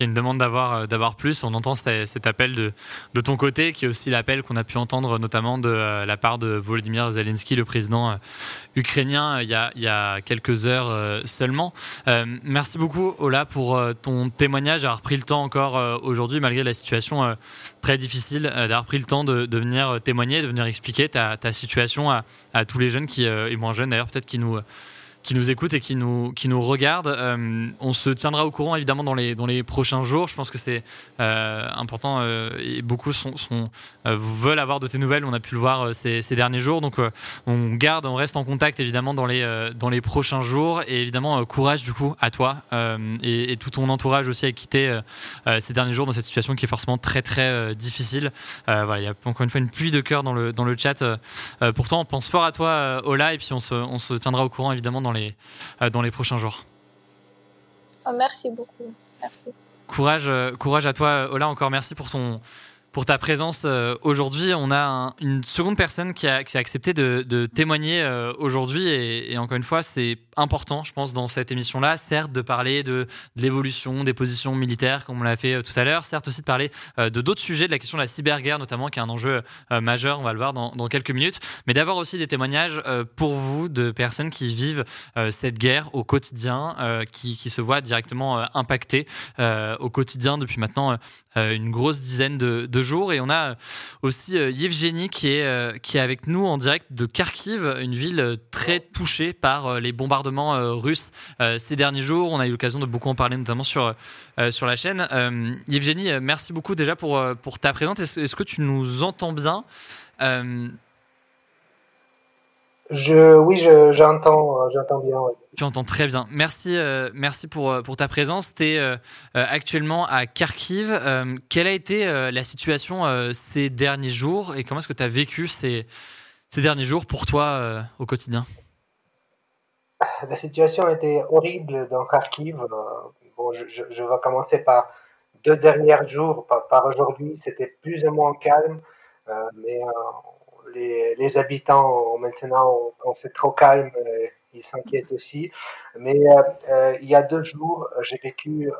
Il 0.01 0.05
y 0.05 0.07
a 0.07 0.09
une 0.09 0.15
demande 0.15 0.39
d'avoir 0.39 0.73
euh, 0.73 0.87
d'avoir 0.87 1.15
plus. 1.15 1.43
On 1.43 1.53
entend 1.53 1.75
cet, 1.75 2.25
appel 2.25 2.55
de, 2.55 2.73
de 3.13 3.21
ton 3.21 3.37
côté, 3.37 3.71
qui 3.71 3.85
est 3.85 3.87
aussi 3.87 4.09
l'appel 4.09 4.41
qu'on 4.41 4.55
a 4.55 4.63
pu 4.63 4.77
entendre 4.77 5.19
notamment 5.19 5.59
de 5.59 5.69
euh, 5.69 6.05
la 6.07 6.17
part 6.17 6.39
de 6.39 6.47
Volodymyr 6.47 7.11
Zelensky, 7.11 7.55
le 7.55 7.65
président 7.65 8.11
euh, 8.11 8.15
ukrainien, 8.75 9.41
il 9.41 9.47
y, 9.47 9.53
a, 9.53 9.71
il 9.75 9.81
y 9.81 9.87
a 9.87 10.21
quelques 10.21 10.65
heures 10.65 11.21
seulement. 11.25 11.73
merci 12.43 12.77
beaucoup, 12.77 13.15
Ola, 13.19 13.45
pour 13.45 13.79
ton 14.01 14.29
témoignage, 14.29 14.83
d'avoir 14.83 15.01
pris 15.01 15.17
le 15.17 15.23
temps 15.23 15.43
encore 15.43 16.01
aujourd'hui, 16.03 16.39
malgré 16.39 16.63
la 16.63 16.73
situation 16.73 17.35
très 17.81 17.97
difficile, 17.97 18.43
d'avoir 18.43 18.85
pris 18.85 18.97
le 18.97 19.03
temps 19.03 19.25
de, 19.25 19.45
de, 19.45 19.57
venir 19.57 19.99
témoigner, 20.01 20.41
de 20.41 20.47
venir 20.47 20.63
expliquer 20.65 21.09
ta, 21.09 21.35
ta 21.35 21.51
situation 21.51 22.09
à, 22.09 22.23
à, 22.53 22.63
tous 22.63 22.79
les 22.79 22.89
jeunes 22.89 23.07
qui, 23.07 23.25
et 23.25 23.57
moins 23.57 23.73
jeunes 23.73 23.89
d'ailleurs, 23.89 24.07
peut-être 24.07 24.25
qui 24.25 24.39
nous 24.39 24.57
qui 25.23 25.35
nous 25.35 25.51
écoutent 25.51 25.73
et 25.73 25.79
qui 25.79 25.95
nous, 25.95 26.31
qui 26.33 26.47
nous 26.47 26.61
regardent. 26.61 27.07
Euh, 27.07 27.67
on 27.79 27.93
se 27.93 28.09
tiendra 28.09 28.45
au 28.45 28.51
courant 28.51 28.75
évidemment 28.75 29.03
dans 29.03 29.13
les, 29.13 29.35
dans 29.35 29.45
les 29.45 29.63
prochains 29.63 30.03
jours. 30.03 30.27
Je 30.27 30.35
pense 30.35 30.49
que 30.49 30.57
c'est 30.57 30.83
euh, 31.19 31.67
important 31.75 32.19
euh, 32.21 32.49
et 32.59 32.81
beaucoup 32.81 33.13
sont, 33.13 33.33
veulent 34.05 34.59
avoir 34.59 34.79
de 34.79 34.87
tes 34.87 34.97
nouvelles. 34.97 35.25
On 35.25 35.33
a 35.33 35.39
pu 35.39 35.55
le 35.55 35.61
voir 35.61 35.93
ces, 35.93 36.21
derniers 36.35 36.59
jours. 36.59 36.81
Donc 36.81 36.95
on 37.45 37.73
garde, 37.73 38.05
on 38.05 38.15
reste 38.15 38.35
en 38.35 38.43
contact 38.43 38.79
évidemment 38.79 39.13
dans 39.13 39.25
les, 39.25 39.71
dans 39.75 39.89
les 39.89 40.01
prochains 40.01 40.41
jours. 40.41 40.81
Et 40.87 41.01
évidemment, 41.01 41.43
courage 41.45 41.83
du 41.83 41.93
coup 41.93 42.15
à 42.19 42.31
toi 42.31 42.57
et, 43.21 43.57
tout 43.59 43.69
ton 43.69 43.89
entourage 43.89 44.27
aussi 44.27 44.45
a 44.45 44.51
quitté 44.51 44.99
ces 45.59 45.73
derniers 45.73 45.93
jours 45.93 46.05
dans 46.05 46.11
cette 46.11 46.25
situation 46.25 46.55
qui 46.55 46.65
est 46.65 46.69
forcément 46.69 46.97
très 46.97 47.21
très 47.21 47.75
difficile. 47.75 48.31
voilà, 48.65 48.99
il 48.99 49.03
y 49.03 49.07
a 49.07 49.13
encore 49.25 49.43
une 49.43 49.49
fois 49.49 49.59
une 49.59 49.69
pluie 49.69 49.91
de 49.91 50.01
cœur 50.01 50.23
dans 50.23 50.33
le, 50.33 50.53
dans 50.53 50.63
le 50.63 50.75
chat. 50.77 51.03
pourtant, 51.75 52.01
on 52.01 52.05
pense 52.05 52.27
fort 52.27 52.43
à 52.43 52.51
toi, 52.51 53.01
Ola, 53.05 53.33
et 53.33 53.37
puis 53.37 53.49
on 53.51 53.59
se, 53.59 53.75
on 53.75 53.99
se 53.99 54.13
tiendra 54.15 54.45
au 54.45 54.49
courant 54.49 54.71
évidemment 54.71 55.01
dans 55.01 55.10
dans 55.11 55.19
les, 55.19 55.35
euh, 55.81 55.89
dans 55.89 56.01
les 56.01 56.11
prochains 56.11 56.37
jours. 56.37 56.65
Oh, 58.05 58.11
merci 58.17 58.49
beaucoup. 58.49 58.93
Merci. 59.21 59.47
Courage, 59.87 60.27
euh, 60.27 60.55
courage 60.55 60.85
à 60.85 60.93
toi, 60.93 61.27
Ola. 61.31 61.47
Encore 61.49 61.69
merci 61.69 61.95
pour 61.95 62.09
ton, 62.09 62.39
pour 62.91 63.05
ta 63.05 63.17
présence 63.17 63.63
euh, 63.65 63.95
aujourd'hui. 64.01 64.53
On 64.53 64.71
a 64.71 65.13
une 65.19 65.43
seconde 65.43 65.75
personne 65.75 66.13
qui 66.13 66.27
a, 66.27 66.43
qui 66.43 66.57
a 66.57 66.59
accepté 66.59 66.93
de, 66.93 67.23
de 67.27 67.45
témoigner 67.45 68.01
euh, 68.01 68.33
aujourd'hui. 68.37 68.87
Et, 68.87 69.33
et, 69.33 69.37
encore 69.37 69.57
une 69.57 69.63
fois, 69.63 69.83
c'est 69.83 70.17
important, 70.41 70.83
je 70.83 70.91
pense, 70.93 71.13
dans 71.13 71.27
cette 71.27 71.51
émission-là, 71.51 71.97
certes, 71.97 72.31
de 72.31 72.41
parler 72.41 72.83
de, 72.83 73.07
l'évolution 73.35 74.03
des 74.03 74.13
positions 74.13 74.55
militaires, 74.55 75.05
comme 75.05 75.21
on 75.21 75.23
l'a 75.23 75.37
fait 75.37 75.53
euh, 75.53 75.61
tout 75.61 75.77
à 75.79 75.83
l'heure, 75.83 76.05
certes 76.05 76.27
aussi 76.27 76.41
de 76.41 76.45
parler 76.45 76.71
de 76.97 77.21
d'autres 77.21 77.41
sujets, 77.41 77.67
de 77.67 77.71
la 77.71 77.79
question 77.79 77.97
de 77.97 78.03
la 78.03 78.07
cyberguerre 78.07 78.59
notamment, 78.59 78.89
qui 78.89 78.99
est 78.99 79.01
un 79.01 79.09
enjeu 79.09 79.41
majeur, 79.69 80.19
on 80.19 80.23
va 80.23 80.33
le 80.33 80.37
voir 80.37 80.53
dans, 80.53 80.87
quelques 80.87 81.11
minutes, 81.11 81.39
mais 81.67 81.73
d'avoir 81.73 81.97
aussi 81.97 82.17
des 82.17 82.27
témoignages 82.27 82.81
pour 83.15 83.35
vous 83.35 83.69
de 83.69 83.91
personnes 83.91 84.29
qui 84.29 84.53
vivent 84.53 84.83
cette 85.29 85.57
guerre 85.57 85.93
au 85.93 86.03
quotidien, 86.03 86.75
qui, 87.11 87.37
qui, 87.37 87.49
se 87.49 87.61
voient 87.61 87.81
directement 87.81 88.45
impactées 88.55 89.07
au 89.39 89.89
quotidien 89.89 90.37
depuis 90.37 90.59
maintenant 90.59 90.97
une 91.35 91.71
grosse 91.71 92.01
dizaine 92.01 92.37
de, 92.37 92.65
de 92.65 92.81
jours. 92.81 93.13
Et 93.13 93.19
on 93.19 93.29
a 93.29 93.55
aussi 94.01 94.37
euh, 94.37 94.49
Yevgeny 94.49 95.09
qui 95.09 95.29
est, 95.29 95.43
euh, 95.43 95.77
qui 95.77 95.97
est 95.97 95.99
avec 95.99 96.27
nous 96.27 96.45
en 96.45 96.57
direct 96.57 96.87
de 96.91 97.05
Kharkiv, 97.05 97.65
une 97.81 97.95
ville 97.95 98.37
très 98.51 98.79
touchée 98.79 99.33
par 99.33 99.67
euh, 99.67 99.79
les 99.79 99.91
bombardements 99.91 100.30
russes 100.39 101.11
ces 101.57 101.75
derniers 101.75 102.01
jours. 102.01 102.31
On 102.31 102.39
a 102.39 102.47
eu 102.47 102.51
l'occasion 102.51 102.79
de 102.79 102.85
beaucoup 102.85 103.09
en 103.09 103.15
parler, 103.15 103.37
notamment 103.37 103.63
sur, 103.63 103.93
sur 104.49 104.65
la 104.65 104.75
chaîne. 104.75 105.07
Yevgeny, 105.67 106.19
merci 106.21 106.53
beaucoup 106.53 106.75
déjà 106.75 106.95
pour, 106.95 107.21
pour 107.41 107.59
ta 107.59 107.73
présence. 107.73 107.99
Est-ce 107.99 108.35
que 108.35 108.43
tu 108.43 108.61
nous 108.61 109.03
entends 109.03 109.33
bien? 109.33 109.63
Je, 112.91 113.37
oui, 113.37 113.57
j'entends, 113.91 114.69
j'entends 114.69 114.99
bien. 114.99 115.17
Tu 115.55 115.63
entends 115.63 115.85
très 115.85 116.07
bien. 116.07 116.27
Merci, 116.29 116.75
euh, 116.75 117.09
merci 117.13 117.47
pour, 117.47 117.71
euh, 117.71 117.81
pour 117.81 117.95
ta 117.95 118.09
présence. 118.09 118.53
Tu 118.53 118.65
es 118.65 118.79
euh, 118.79 118.97
actuellement 119.33 120.05
à 120.07 120.25
Kharkiv. 120.25 120.99
quelle 121.47 121.67
a 121.67 121.71
été 121.71 122.05
la 122.05 122.43
situation 122.43 123.31
ces 123.33 123.69
derniers 123.69 124.09
jours 124.09 124.55
et 124.55 124.63
comment 124.63 124.79
est-ce 124.79 124.89
que 124.89 124.93
tu 124.93 125.03
as 125.03 125.07
vécu 125.07 125.47
ces, 125.47 125.87
ces 126.49 126.61
derniers 126.61 126.85
jours 126.85 127.05
pour 127.05 127.25
toi 127.25 127.85
au 127.97 128.05
quotidien? 128.05 128.45
La 130.29 130.35
situation 130.35 130.89
était 130.89 131.23
horrible 131.29 131.87
dans 131.89 132.05
Kharkiv. 132.05 132.57
Bon, 133.37 133.53
je, 133.53 134.03
vais 134.03 134.19
commencer 134.21 134.59
par 134.59 134.91
deux 135.43 135.57
derniers 135.57 136.05
jours, 136.05 136.45
par, 136.47 136.85
aujourd'hui. 136.85 137.37
C'était 137.37 137.75
plus 137.81 138.05
ou 138.05 138.11
moins 138.11 138.33
calme, 138.35 138.81
mais 139.55 139.79
les, 140.73 141.15
les, 141.15 141.37
habitants 141.37 142.17
maintenant, 142.17 142.93
on, 143.03 143.13
c'est 143.13 143.33
trop 143.33 143.51
calme 143.51 143.91
ils 144.53 144.63
s'inquiètent 144.63 145.11
aussi. 145.11 145.51
Mais 145.97 146.17
euh, 146.19 146.41
euh, 146.69 146.97
il 147.01 147.09
y 147.09 147.15
a 147.15 147.21
deux 147.21 147.41
jours, 147.41 147.89
j'ai 148.01 148.19
vécu 148.21 148.69
euh, 148.69 148.73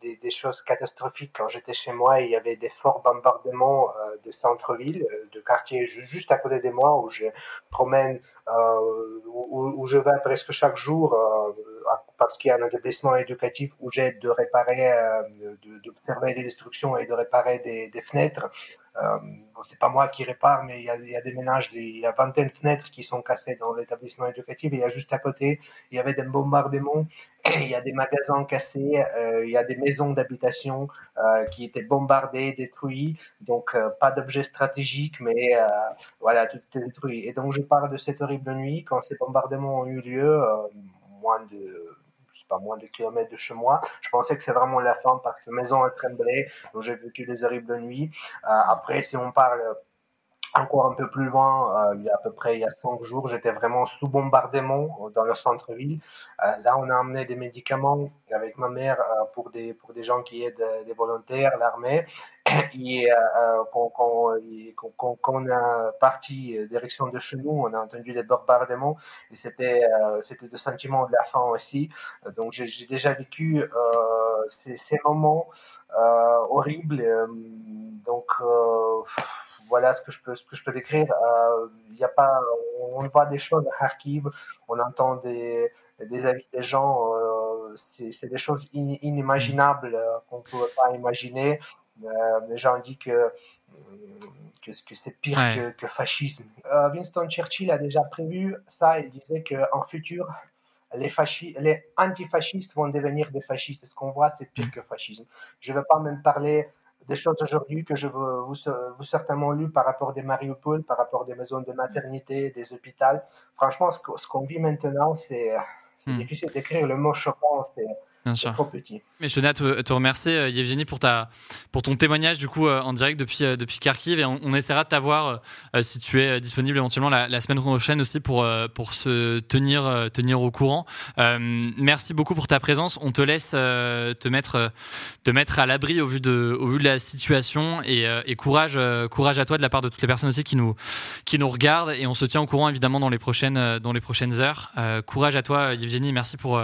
des, 0.00 0.30
choses 0.30 0.62
catastrophiques 0.62 1.32
quand 1.36 1.48
j'étais 1.48 1.72
chez 1.72 1.92
moi. 1.92 2.20
Il 2.20 2.30
y 2.30 2.36
avait 2.36 2.56
des 2.56 2.68
forts 2.68 3.02
bombardements 3.02 3.92
des 4.24 4.32
centres-villes, 4.32 5.06
de 5.32 5.40
quartiers 5.40 5.84
juste 5.84 6.30
à 6.32 6.38
côté 6.38 6.60
de 6.60 6.70
moi 6.70 7.00
où 7.02 7.08
je 7.08 7.26
promène, 7.70 8.20
où, 9.26 9.74
où, 9.76 9.86
je 9.86 9.98
vais 9.98 10.18
presque 10.22 10.52
chaque 10.52 10.76
jour 10.76 11.16
parce 12.18 12.36
qu'il 12.36 12.48
y 12.48 12.52
a 12.52 12.56
un 12.56 12.66
établissement 12.66 13.16
éducatif 13.16 13.72
où 13.80 13.90
j'aide 13.90 14.18
de 14.20 14.28
réparer, 14.28 14.92
d'observer 15.84 16.34
des 16.34 16.44
destructions 16.44 16.96
et 16.96 17.06
de 17.06 17.12
réparer 17.12 17.58
des 17.58 18.02
fenêtres. 18.02 18.50
Euh, 19.02 19.18
c'est 19.64 19.78
pas 19.78 19.88
moi 19.88 20.08
qui 20.08 20.22
répare, 20.24 20.64
mais 20.64 20.80
il 20.80 20.84
y, 20.84 21.16
a, 21.16 21.20
des 21.20 21.32
ménages, 21.32 21.70
il 21.74 21.98
y 21.98 22.06
a 22.06 22.12
vingtaine 22.12 22.46
de 22.46 22.52
fenêtres 22.52 22.90
qui 22.92 23.02
sont 23.02 23.22
cassées 23.22 23.56
dans 23.56 23.74
l'établissement 23.74 24.26
éducatif. 24.28 24.70
Il 24.72 24.78
y 24.78 24.84
a 24.84 24.88
juste 24.88 25.12
à 25.12 25.18
côté, 25.18 25.58
il 25.90 25.96
y 25.96 25.98
avait 25.98 26.14
des 26.14 26.22
bombardements, 26.22 27.06
il 27.56 27.66
y 27.66 27.74
a 27.74 27.80
des 27.80 27.92
magasins 27.92 28.44
cassés, 28.44 29.04
euh, 29.16 29.44
il 29.44 29.50
y 29.50 29.56
a 29.56 29.64
des 29.64 29.76
maisons 29.76 30.12
d'habitation 30.12 30.88
euh, 31.18 31.44
qui 31.46 31.64
étaient 31.64 31.82
bombardées, 31.82 32.52
détruites. 32.52 33.18
Donc 33.40 33.76
pas 33.98 34.12
d'objets 34.12 34.44
stratégiques, 34.44 35.20
mais 35.20 35.58
voilà, 36.20 36.46
tout 36.46 36.58
était 36.58 36.84
détruit. 36.84 37.26
Et 37.26 37.32
donc 37.32 37.52
je 37.52 37.62
parle 37.62 37.90
de 37.90 37.96
cette 37.96 38.22
horrible 38.22 38.52
nuit 38.54 38.84
quand 38.84 39.02
ces 39.02 39.16
bombardements 39.16 39.80
ont 39.80 39.86
eu 39.86 40.00
lieu, 40.00 40.40
moins 41.20 41.40
de 41.50 41.87
pas 42.48 42.58
moins 42.58 42.76
de 42.76 42.86
kilomètres 42.86 43.30
de 43.30 43.36
chez 43.36 43.54
moi. 43.54 43.80
Je 44.00 44.08
pensais 44.10 44.36
que 44.36 44.42
c'est 44.42 44.52
vraiment 44.52 44.80
la 44.80 44.94
fin 44.94 45.20
parce 45.22 45.40
que 45.42 45.50
maison 45.50 45.82
a 45.82 45.90
tremblé, 45.90 46.50
donc 46.72 46.82
j'ai 46.82 46.94
vécu 46.94 47.24
des 47.26 47.44
horribles 47.44 47.78
nuits. 47.78 48.10
Euh, 48.44 48.48
après, 48.48 49.02
si 49.02 49.16
on 49.16 49.32
parle 49.32 49.60
encore 50.54 50.86
un 50.86 50.94
peu 50.94 51.08
plus 51.10 51.26
loin, 51.26 51.90
euh, 51.90 51.94
il 51.96 52.02
y 52.04 52.10
a 52.10 52.14
à 52.14 52.18
peu 52.18 52.32
près 52.32 52.56
il 52.56 52.60
y 52.60 52.64
a 52.64 52.70
cinq 52.70 53.02
jours, 53.04 53.28
j'étais 53.28 53.50
vraiment 53.50 53.84
sous 53.86 54.06
bombardement 54.06 55.10
dans 55.14 55.24
le 55.24 55.34
centre-ville. 55.34 56.00
Euh, 56.44 56.56
là, 56.64 56.78
on 56.78 56.88
a 56.90 56.96
amené 56.96 57.24
des 57.24 57.36
médicaments 57.36 58.10
avec 58.32 58.56
ma 58.58 58.68
mère 58.68 58.98
euh, 59.00 59.24
pour 59.34 59.50
des 59.50 59.74
pour 59.74 59.92
des 59.92 60.02
gens 60.02 60.22
qui 60.22 60.44
aident 60.44 60.64
des 60.86 60.92
volontaires, 60.92 61.52
l'armée. 61.58 62.06
Et 62.74 63.10
quand, 63.72 63.90
quand, 63.90 64.34
quand, 64.96 65.18
on 65.34 65.50
a 65.50 65.92
parti 66.00 66.58
direction 66.68 67.08
de 67.08 67.18
chez 67.18 67.36
nous, 67.36 67.50
on 67.50 67.74
a 67.74 67.78
entendu 67.78 68.12
des 68.14 68.22
bombardements 68.22 68.96
et 69.30 69.36
c'était 69.36 69.80
c'était 70.22 70.48
le 70.50 70.56
sentiment 70.56 71.06
de 71.06 71.12
la 71.12 71.24
faim 71.24 71.44
aussi. 71.50 71.90
Donc 72.36 72.52
j'ai 72.52 72.86
déjà 72.86 73.12
vécu 73.12 73.62
ces, 74.48 74.78
ces 74.78 74.98
moments 75.04 75.48
horribles. 76.50 77.04
donc 78.06 78.30
voilà 79.68 79.94
ce 79.94 80.02
que 80.02 80.10
je 80.10 80.20
peux, 80.20 80.34
ce 80.34 80.44
que 80.44 80.56
je 80.56 80.64
peux 80.64 80.72
décrire. 80.72 81.12
Euh, 81.12 81.68
il 81.90 82.02
a 82.04 82.08
pas, 82.08 82.40
on 82.80 83.06
voit 83.08 83.26
des 83.26 83.38
choses 83.38 83.66
à 83.68 83.78
Kharkiv, 83.78 84.28
on 84.68 84.78
entend 84.78 85.16
des, 85.16 85.70
des 86.00 86.26
avis 86.26 86.46
des 86.52 86.62
gens, 86.62 87.14
euh, 87.14 87.74
c'est 87.76 88.28
des 88.28 88.38
choses 88.38 88.68
inimaginables 88.72 89.94
euh, 89.94 90.18
qu'on 90.28 90.38
ne 90.38 90.42
peut 90.42 90.70
pas 90.76 90.94
imaginer. 90.94 91.60
les 92.48 92.56
gens 92.56 92.78
disent 92.78 92.98
que, 92.98 93.32
que, 94.62 94.70
que 94.70 94.94
c'est 94.94 95.16
pire 95.20 95.38
que, 95.54 95.70
que, 95.70 95.86
fascisme. 95.86 96.44
Winston 96.92 97.28
Churchill 97.28 97.70
a 97.70 97.78
déjà 97.78 98.02
prévu 98.02 98.56
ça, 98.66 99.00
il 99.00 99.10
disait 99.10 99.42
qu'en 99.42 99.82
futur, 99.82 100.28
les, 100.94 101.12
les 101.58 101.84
antifascistes 101.96 102.74
vont 102.74 102.88
devenir 102.88 103.30
des 103.30 103.42
fascistes. 103.42 103.84
Ce 103.84 103.94
qu'on 103.94 104.10
voit, 104.10 104.30
c'est 104.30 104.46
pire 104.46 104.66
mm. 104.66 104.70
que 104.70 104.82
fascisme. 104.82 105.26
Je 105.60 105.72
ne 105.72 105.78
vais 105.78 105.84
pas 105.88 105.98
même 105.98 106.22
parler 106.22 106.68
des 107.08 107.16
choses 107.16 107.36
aujourd'hui 107.40 107.84
que 107.84 107.94
je 107.94 108.06
vous, 108.06 108.46
vous, 108.46 108.54
vous 108.96 109.04
certainement 109.04 109.52
lu 109.52 109.70
par 109.70 109.84
rapport 109.84 110.12
des 110.12 110.22
Mariupol, 110.22 110.82
par 110.82 110.98
rapport 110.98 111.24
des 111.24 111.34
maisons 111.34 111.60
de 111.60 111.72
maternité, 111.72 112.50
des 112.50 112.72
hôpitaux. 112.72 113.20
Franchement, 113.54 113.90
ce 113.90 114.26
qu'on 114.26 114.44
vit 114.44 114.58
maintenant, 114.58 115.16
c'est 115.16 115.56
hmm. 116.06 116.18
difficile 116.18 116.50
d'écrire. 116.50 116.86
Le 116.86 116.96
mot 116.96 117.14
choquant, 117.14 117.64
Bien 118.28 118.34
sûr. 118.34 118.70
Mais 119.20 119.28
je 119.28 119.34
tenais 119.34 119.48
à 119.48 119.54
te, 119.54 119.92
remercier, 119.92 120.32
euh, 120.32 120.48
Yevgeny, 120.50 120.84
pour, 120.84 120.98
ta, 120.98 121.30
pour 121.72 121.80
ton 121.80 121.96
témoignage 121.96 122.38
du 122.38 122.46
coup 122.46 122.68
euh, 122.68 122.82
en 122.82 122.92
direct 122.92 123.18
depuis, 123.18 123.42
euh, 123.42 123.56
depuis 123.56 123.78
Kharkiv. 123.78 124.20
Et 124.20 124.24
on, 124.26 124.54
essaiera 124.54 124.84
de 124.84 124.88
t'avoir, 124.88 125.40
si 125.80 125.98
tu 125.98 126.20
es 126.20 126.40
disponible 126.40 126.76
éventuellement 126.76 127.08
la, 127.08 127.40
semaine 127.40 127.60
prochaine 127.60 128.00
aussi, 128.00 128.20
pour, 128.20 128.46
pour 128.74 128.92
se 128.92 129.38
tenir, 129.40 130.10
tenir 130.12 130.42
au 130.42 130.50
courant. 130.50 130.84
merci 131.16 132.12
beaucoup 132.12 132.34
pour 132.34 132.48
ta 132.48 132.58
présence. 132.60 132.98
On 133.00 133.12
te 133.12 133.22
laisse 133.22 133.50
te, 133.50 134.28
mettre, 134.28 134.72
te 135.22 135.30
mettre 135.30 135.58
à 135.58 135.66
l'abri 135.66 136.00
au, 136.00 136.06
vu 136.06 136.20
de, 136.20 136.56
au 136.58 136.68
vu 136.68 136.78
de 136.78 136.84
la 136.84 136.98
situation. 136.98 137.80
Et, 137.84 138.04
et 138.26 138.36
courage, 138.36 138.78
courage 139.10 139.38
à 139.38 139.44
toi 139.44 139.56
de 139.56 139.62
la 139.62 139.68
part 139.68 139.80
de 139.80 139.88
toutes 139.88 140.02
les 140.02 140.08
personnes 140.08 140.30
aussi 140.30 140.44
qui 140.44 140.56
nous, 140.56 140.74
qui 141.24 141.38
nous 141.38 141.48
regardent. 141.48 141.92
Et 141.92 142.06
on 142.06 142.14
se 142.14 142.24
tient 142.24 142.40
au 142.40 142.46
courant 142.46 142.68
évidemment 142.68 143.00
dans 143.00 143.10
les 143.10 143.18
prochaines, 143.18 143.78
dans 143.78 143.92
les 143.92 144.00
prochaines 144.00 144.40
heures. 144.40 144.72
courage 145.06 145.36
à 145.36 145.42
toi, 145.42 145.74
Yevgeny. 145.74 146.12
Merci 146.12 146.36
pour 146.36 146.60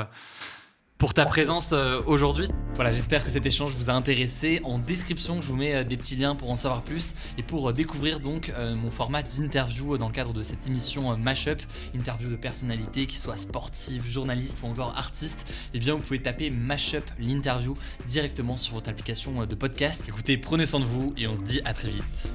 pour 0.98 1.12
ta 1.12 1.26
présence 1.26 1.70
euh, 1.72 2.00
aujourd'hui. 2.06 2.46
Voilà, 2.74 2.92
j'espère 2.92 3.22
que 3.22 3.30
cet 3.30 3.44
échange 3.46 3.72
vous 3.72 3.90
a 3.90 3.92
intéressé. 3.92 4.60
En 4.64 4.78
description, 4.78 5.40
je 5.42 5.48
vous 5.48 5.56
mets 5.56 5.74
euh, 5.74 5.84
des 5.84 5.96
petits 5.96 6.16
liens 6.16 6.34
pour 6.34 6.50
en 6.50 6.56
savoir 6.56 6.82
plus 6.82 7.14
et 7.36 7.42
pour 7.42 7.68
euh, 7.68 7.72
découvrir 7.72 8.20
donc 8.20 8.52
mon 8.76 8.90
format 8.90 9.22
d'interview 9.22 9.98
dans 9.98 10.08
le 10.08 10.12
cadre 10.12 10.32
de 10.32 10.42
cette 10.42 10.66
émission 10.66 11.16
Mashup, 11.16 11.60
interview 11.94 12.30
de 12.30 12.36
personnalités 12.36 13.06
qui 13.06 13.16
soient 13.16 13.36
sportives, 13.36 14.08
journalistes 14.08 14.60
ou 14.62 14.66
encore 14.66 14.96
artistes. 14.96 15.46
Eh 15.74 15.78
bien, 15.78 15.94
vous 15.94 16.00
pouvez 16.00 16.22
taper 16.22 16.50
Mashup 16.50 17.04
l'interview 17.18 17.74
directement 18.06 18.56
sur 18.56 18.74
votre 18.74 18.88
application 18.88 19.46
de 19.46 19.54
podcast. 19.54 20.04
Écoutez, 20.08 20.36
prenez 20.36 20.66
soin 20.66 20.80
de 20.80 20.84
vous 20.84 21.12
et 21.16 21.26
on 21.26 21.34
se 21.34 21.42
dit 21.42 21.60
à 21.64 21.72
très 21.72 21.90
vite. 21.90 22.34